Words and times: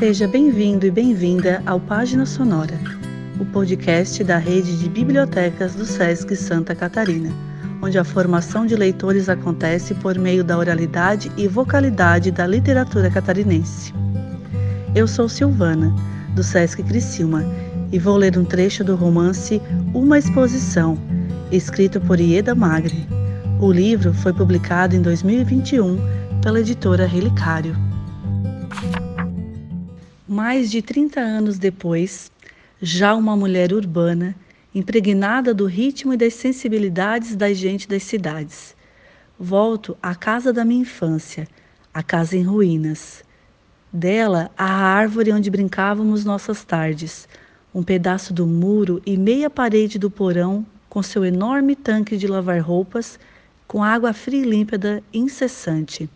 Seja 0.00 0.26
bem-vindo 0.26 0.86
e 0.86 0.90
bem-vinda 0.90 1.62
ao 1.66 1.78
Página 1.78 2.24
Sonora, 2.24 2.80
o 3.38 3.44
podcast 3.44 4.24
da 4.24 4.38
rede 4.38 4.78
de 4.78 4.88
bibliotecas 4.88 5.74
do 5.74 5.84
SESC 5.84 6.34
Santa 6.36 6.74
Catarina, 6.74 7.30
onde 7.82 7.98
a 7.98 8.02
formação 8.02 8.64
de 8.64 8.74
leitores 8.74 9.28
acontece 9.28 9.92
por 9.96 10.18
meio 10.18 10.42
da 10.42 10.56
oralidade 10.56 11.30
e 11.36 11.46
vocalidade 11.46 12.30
da 12.30 12.46
literatura 12.46 13.10
catarinense. 13.10 13.92
Eu 14.94 15.06
sou 15.06 15.28
Silvana, 15.28 15.94
do 16.34 16.42
SESC 16.42 16.82
Criciúma, 16.82 17.44
e 17.92 17.98
vou 17.98 18.16
ler 18.16 18.38
um 18.38 18.44
trecho 18.46 18.82
do 18.82 18.96
romance 18.96 19.60
Uma 19.92 20.18
Exposição, 20.18 20.96
escrito 21.52 22.00
por 22.00 22.18
Ieda 22.18 22.54
Magri. 22.54 23.06
O 23.60 23.70
livro 23.70 24.14
foi 24.14 24.32
publicado 24.32 24.96
em 24.96 25.02
2021 25.02 25.98
pela 26.40 26.60
editora 26.60 27.06
Relicário. 27.06 27.89
Mais 30.32 30.70
de 30.70 30.80
30 30.80 31.18
anos 31.18 31.58
depois, 31.58 32.30
já 32.80 33.16
uma 33.16 33.34
mulher 33.34 33.72
urbana, 33.72 34.32
impregnada 34.72 35.52
do 35.52 35.66
ritmo 35.66 36.14
e 36.14 36.16
das 36.16 36.34
sensibilidades 36.34 37.34
da 37.34 37.52
gente 37.52 37.88
das 37.88 38.04
cidades. 38.04 38.76
Volto 39.36 39.98
à 40.00 40.14
casa 40.14 40.52
da 40.52 40.64
minha 40.64 40.82
infância, 40.82 41.48
a 41.92 42.00
casa 42.00 42.36
em 42.36 42.44
ruínas. 42.44 43.24
Dela, 43.92 44.52
a 44.56 44.72
árvore 44.72 45.32
onde 45.32 45.50
brincávamos 45.50 46.24
nossas 46.24 46.62
tardes, 46.62 47.28
um 47.74 47.82
pedaço 47.82 48.32
do 48.32 48.46
muro 48.46 49.02
e 49.04 49.16
meia 49.16 49.50
parede 49.50 49.98
do 49.98 50.12
porão 50.12 50.64
com 50.88 51.02
seu 51.02 51.24
enorme 51.24 51.74
tanque 51.74 52.16
de 52.16 52.28
lavar 52.28 52.60
roupas, 52.60 53.18
com 53.66 53.82
água 53.82 54.12
fria 54.12 54.42
e 54.42 54.48
límpida 54.48 55.02
incessante. 55.12 56.08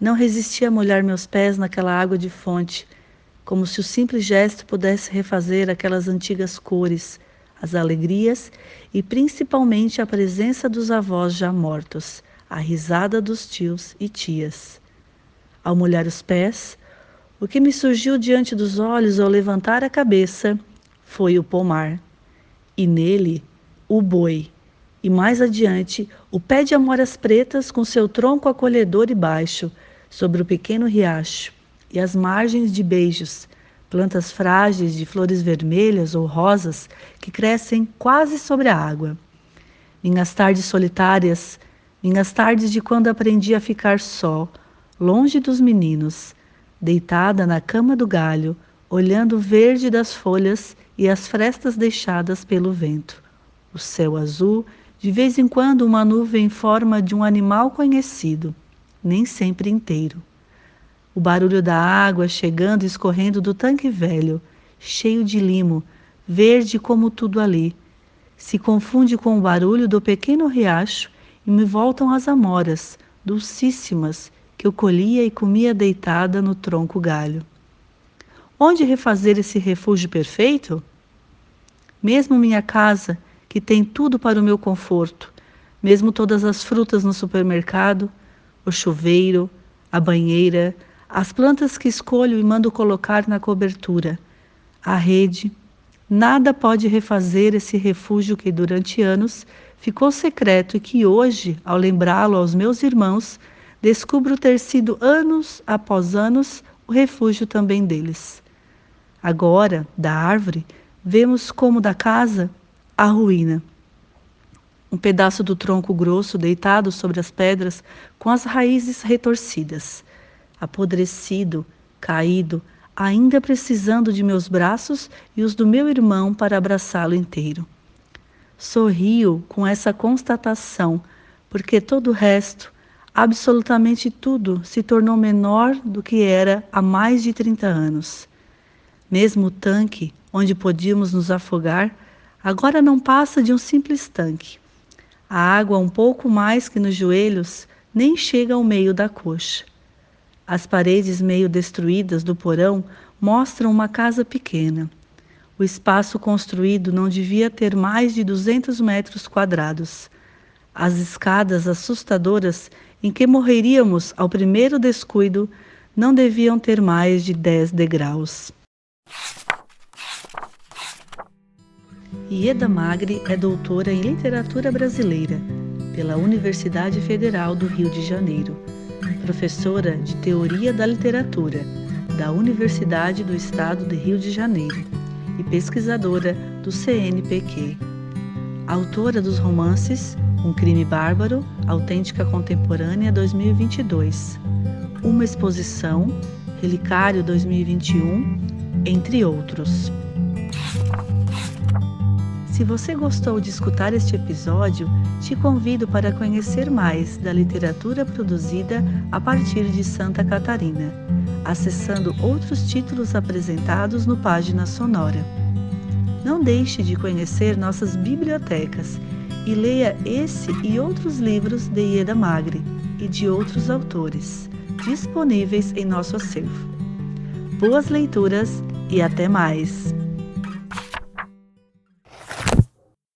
Não 0.00 0.14
resisti 0.14 0.64
a 0.64 0.70
molhar 0.70 1.02
meus 1.02 1.26
pés 1.26 1.58
naquela 1.58 1.90
água 1.90 2.16
de 2.16 2.30
fonte, 2.30 2.86
como 3.46 3.64
se 3.64 3.78
o 3.78 3.82
simples 3.82 4.24
gesto 4.24 4.66
pudesse 4.66 5.08
refazer 5.08 5.70
aquelas 5.70 6.08
antigas 6.08 6.58
cores, 6.58 7.20
as 7.62 7.76
alegrias 7.76 8.50
e 8.92 9.04
principalmente 9.04 10.02
a 10.02 10.06
presença 10.06 10.68
dos 10.68 10.90
avós 10.90 11.32
já 11.32 11.52
mortos, 11.52 12.24
a 12.50 12.58
risada 12.58 13.20
dos 13.20 13.46
tios 13.46 13.94
e 14.00 14.08
tias. 14.08 14.80
Ao 15.62 15.76
molhar 15.76 16.08
os 16.08 16.20
pés, 16.20 16.76
o 17.38 17.46
que 17.46 17.60
me 17.60 17.72
surgiu 17.72 18.18
diante 18.18 18.52
dos 18.56 18.80
olhos 18.80 19.20
ao 19.20 19.28
levantar 19.28 19.84
a 19.84 19.88
cabeça 19.88 20.58
foi 21.04 21.38
o 21.38 21.44
pomar, 21.44 22.00
e 22.76 22.84
nele 22.84 23.44
o 23.88 24.02
boi, 24.02 24.50
e 25.04 25.08
mais 25.08 25.40
adiante 25.40 26.08
o 26.32 26.40
pé 26.40 26.64
de 26.64 26.74
amoras 26.74 27.16
pretas 27.16 27.70
com 27.70 27.84
seu 27.84 28.08
tronco 28.08 28.48
acolhedor 28.48 29.08
e 29.08 29.14
baixo 29.14 29.70
sobre 30.10 30.42
o 30.42 30.44
pequeno 30.44 30.86
riacho 30.86 31.55
e 31.92 32.00
as 32.00 32.16
margens 32.16 32.72
de 32.72 32.82
beijos, 32.82 33.48
plantas 33.88 34.32
frágeis 34.32 34.94
de 34.94 35.06
flores 35.06 35.42
vermelhas 35.42 36.14
ou 36.14 36.26
rosas 36.26 36.88
que 37.20 37.30
crescem 37.30 37.88
quase 37.98 38.38
sobre 38.38 38.68
a 38.68 38.76
água. 38.76 39.16
Minhas 40.02 40.34
tardes 40.34 40.64
solitárias, 40.64 41.58
minhas 42.02 42.32
tardes 42.32 42.70
de 42.70 42.80
quando 42.80 43.08
aprendi 43.08 43.54
a 43.54 43.60
ficar 43.60 44.00
só, 44.00 44.48
longe 44.98 45.40
dos 45.40 45.60
meninos, 45.60 46.34
deitada 46.80 47.46
na 47.46 47.60
cama 47.60 47.96
do 47.96 48.06
galho, 48.06 48.56
olhando 48.88 49.36
o 49.36 49.40
verde 49.40 49.90
das 49.90 50.14
folhas 50.14 50.76
e 50.96 51.08
as 51.08 51.26
frestas 51.26 51.76
deixadas 51.76 52.44
pelo 52.44 52.72
vento. 52.72 53.22
O 53.72 53.78
céu 53.78 54.16
azul, 54.16 54.64
de 54.98 55.10
vez 55.10 55.38
em 55.38 55.48
quando 55.48 55.82
uma 55.82 56.04
nuvem 56.04 56.46
em 56.46 56.48
forma 56.48 57.02
de 57.02 57.14
um 57.14 57.22
animal 57.22 57.70
conhecido, 57.70 58.54
nem 59.02 59.24
sempre 59.24 59.70
inteiro 59.70 60.22
o 61.16 61.20
barulho 61.20 61.62
da 61.62 61.74
água 61.74 62.28
chegando 62.28 62.82
e 62.82 62.86
escorrendo 62.86 63.40
do 63.40 63.54
tanque 63.54 63.88
velho, 63.88 64.38
cheio 64.78 65.24
de 65.24 65.40
limo, 65.40 65.82
verde 66.28 66.78
como 66.78 67.08
tudo 67.08 67.40
ali. 67.40 67.74
Se 68.36 68.58
confunde 68.58 69.16
com 69.16 69.38
o 69.38 69.40
barulho 69.40 69.88
do 69.88 69.98
pequeno 69.98 70.46
riacho 70.46 71.10
e 71.46 71.50
me 71.50 71.64
voltam 71.64 72.12
as 72.12 72.28
amoras, 72.28 72.98
dulcíssimas, 73.24 74.30
que 74.58 74.66
eu 74.66 74.72
colhia 74.72 75.24
e 75.24 75.30
comia 75.30 75.72
deitada 75.72 76.42
no 76.42 76.54
tronco 76.54 77.00
galho. 77.00 77.42
Onde 78.60 78.84
refazer 78.84 79.38
esse 79.38 79.58
refúgio 79.58 80.10
perfeito? 80.10 80.82
Mesmo 82.02 82.38
minha 82.38 82.60
casa, 82.60 83.16
que 83.48 83.58
tem 83.58 83.82
tudo 83.82 84.18
para 84.18 84.38
o 84.38 84.42
meu 84.42 84.58
conforto, 84.58 85.32
mesmo 85.82 86.12
todas 86.12 86.44
as 86.44 86.62
frutas 86.62 87.04
no 87.04 87.14
supermercado, 87.14 88.12
o 88.66 88.70
chuveiro, 88.70 89.48
a 89.90 89.98
banheira, 89.98 90.76
as 91.08 91.32
plantas 91.32 91.78
que 91.78 91.88
escolho 91.88 92.38
e 92.38 92.42
mando 92.42 92.70
colocar 92.70 93.28
na 93.28 93.38
cobertura, 93.38 94.18
a 94.84 94.96
rede, 94.96 95.52
nada 96.10 96.52
pode 96.52 96.88
refazer 96.88 97.54
esse 97.54 97.76
refúgio 97.76 98.36
que 98.36 98.50
durante 98.50 99.02
anos 99.02 99.46
ficou 99.78 100.10
secreto 100.10 100.76
e 100.76 100.80
que 100.80 101.06
hoje, 101.06 101.56
ao 101.64 101.76
lembrá-lo 101.76 102.36
aos 102.36 102.54
meus 102.54 102.82
irmãos, 102.82 103.38
descubro 103.80 104.36
ter 104.36 104.58
sido 104.58 104.98
anos 105.00 105.62
após 105.64 106.16
anos 106.16 106.62
o 106.88 106.92
refúgio 106.92 107.46
também 107.46 107.84
deles. 107.84 108.42
Agora, 109.22 109.86
da 109.96 110.12
árvore, 110.12 110.66
vemos 111.04 111.52
como 111.52 111.80
da 111.80 111.94
casa 111.94 112.50
a 112.98 113.06
ruína. 113.06 113.62
Um 114.90 114.96
pedaço 114.96 115.42
do 115.44 115.54
tronco 115.54 115.94
grosso 115.94 116.36
deitado 116.36 116.90
sobre 116.90 117.20
as 117.20 117.30
pedras 117.30 117.82
com 118.18 118.28
as 118.28 118.44
raízes 118.44 119.02
retorcidas 119.02 120.04
apodrecido, 120.60 121.64
caído, 122.00 122.62
ainda 122.96 123.40
precisando 123.40 124.12
de 124.12 124.22
meus 124.22 124.48
braços 124.48 125.10
e 125.36 125.42
os 125.42 125.54
do 125.54 125.66
meu 125.66 125.88
irmão 125.88 126.32
para 126.32 126.56
abraçá-lo 126.56 127.14
inteiro. 127.14 127.66
Sorrio 128.56 129.44
com 129.48 129.66
essa 129.66 129.92
constatação, 129.92 131.02
porque 131.50 131.80
todo 131.80 132.08
o 132.08 132.12
resto, 132.12 132.72
absolutamente 133.14 134.10
tudo, 134.10 134.62
se 134.64 134.82
tornou 134.82 135.16
menor 135.16 135.74
do 135.84 136.02
que 136.02 136.22
era 136.22 136.64
há 136.72 136.80
mais 136.80 137.22
de 137.22 137.34
30 137.34 137.66
anos. 137.66 138.26
Mesmo 139.10 139.46
o 139.46 139.50
tanque, 139.50 140.12
onde 140.32 140.54
podíamos 140.54 141.12
nos 141.12 141.30
afogar, 141.30 141.94
agora 142.42 142.80
não 142.80 142.98
passa 142.98 143.42
de 143.42 143.52
um 143.52 143.58
simples 143.58 144.08
tanque. 144.08 144.58
A 145.28 145.38
água, 145.38 145.78
um 145.78 145.88
pouco 145.88 146.30
mais 146.30 146.68
que 146.68 146.80
nos 146.80 146.94
joelhos, 146.94 147.68
nem 147.94 148.16
chega 148.16 148.54
ao 148.54 148.64
meio 148.64 148.94
da 148.94 149.08
coxa. 149.08 149.64
As 150.46 150.64
paredes 150.64 151.20
meio 151.20 151.48
destruídas 151.48 152.22
do 152.22 152.36
porão 152.36 152.84
mostram 153.20 153.68
uma 153.68 153.88
casa 153.88 154.24
pequena. 154.24 154.88
O 155.58 155.64
espaço 155.64 156.20
construído 156.20 156.92
não 156.92 157.08
devia 157.08 157.50
ter 157.50 157.74
mais 157.74 158.14
de 158.14 158.22
200 158.22 158.80
metros 158.80 159.26
quadrados. 159.26 160.08
As 160.72 160.94
escadas 160.98 161.66
assustadoras 161.66 162.70
em 163.02 163.10
que 163.10 163.26
morreríamos 163.26 164.14
ao 164.16 164.28
primeiro 164.28 164.78
descuido 164.78 165.50
não 165.96 166.14
deviam 166.14 166.58
ter 166.60 166.80
mais 166.80 167.24
de 167.24 167.34
10 167.34 167.72
degraus. 167.72 168.52
Ieda 172.30 172.68
Magri 172.68 173.20
é 173.26 173.36
doutora 173.36 173.92
em 173.92 174.00
literatura 174.00 174.70
brasileira 174.70 175.40
pela 175.94 176.16
Universidade 176.16 177.00
Federal 177.00 177.56
do 177.56 177.66
Rio 177.66 177.90
de 177.90 178.02
Janeiro 178.02 178.56
professora 179.14 179.96
de 179.96 180.14
Teoria 180.16 180.72
da 180.72 180.86
Literatura 180.86 181.60
da 182.16 182.32
Universidade 182.32 183.22
do 183.22 183.34
Estado 183.34 183.84
de 183.84 183.94
Rio 183.94 184.18
de 184.18 184.30
Janeiro 184.30 184.84
e 185.38 185.44
pesquisadora 185.44 186.34
do 186.62 186.72
CNPq. 186.72 187.76
Autora 188.66 189.20
dos 189.20 189.38
romances 189.38 190.16
Um 190.44 190.52
Crime 190.52 190.84
Bárbaro, 190.84 191.44
Autêntica 191.66 192.24
Contemporânea 192.24 193.12
2022, 193.12 194.40
Uma 195.02 195.24
Exposição, 195.24 196.08
Relicário 196.62 197.22
2021, 197.22 198.38
entre 198.86 199.24
outros. 199.24 199.92
Se 202.56 202.64
você 202.64 202.94
gostou 202.94 203.38
de 203.38 203.50
escutar 203.50 203.92
este 203.92 204.16
episódio, 204.16 204.88
te 205.20 205.36
convido 205.36 205.86
para 205.86 206.10
conhecer 206.10 206.70
mais 206.70 207.18
da 207.18 207.30
literatura 207.30 208.02
produzida 208.02 208.82
a 209.12 209.20
partir 209.20 209.64
de 209.64 209.84
Santa 209.84 210.24
Catarina, 210.24 210.90
acessando 211.44 212.16
outros 212.18 212.66
títulos 212.66 213.14
apresentados 213.14 214.06
no 214.06 214.16
Página 214.16 214.64
Sonora. 214.64 215.22
Não 216.24 216.42
deixe 216.42 216.82
de 216.82 216.96
conhecer 216.96 217.58
nossas 217.58 217.94
bibliotecas 217.94 218.98
e 219.44 219.54
leia 219.54 219.94
esse 220.06 220.50
e 220.64 220.80
outros 220.80 221.18
livros 221.18 221.68
de 221.68 221.82
Ieda 221.82 222.14
Magre 222.14 222.64
e 222.98 223.06
de 223.06 223.28
outros 223.28 223.68
autores, 223.68 224.48
disponíveis 224.82 225.74
em 225.76 225.84
nosso 225.84 226.16
acervo. 226.16 226.66
Boas 227.60 227.90
leituras 227.90 228.62
e 228.88 229.02
até 229.02 229.28
mais! 229.28 229.95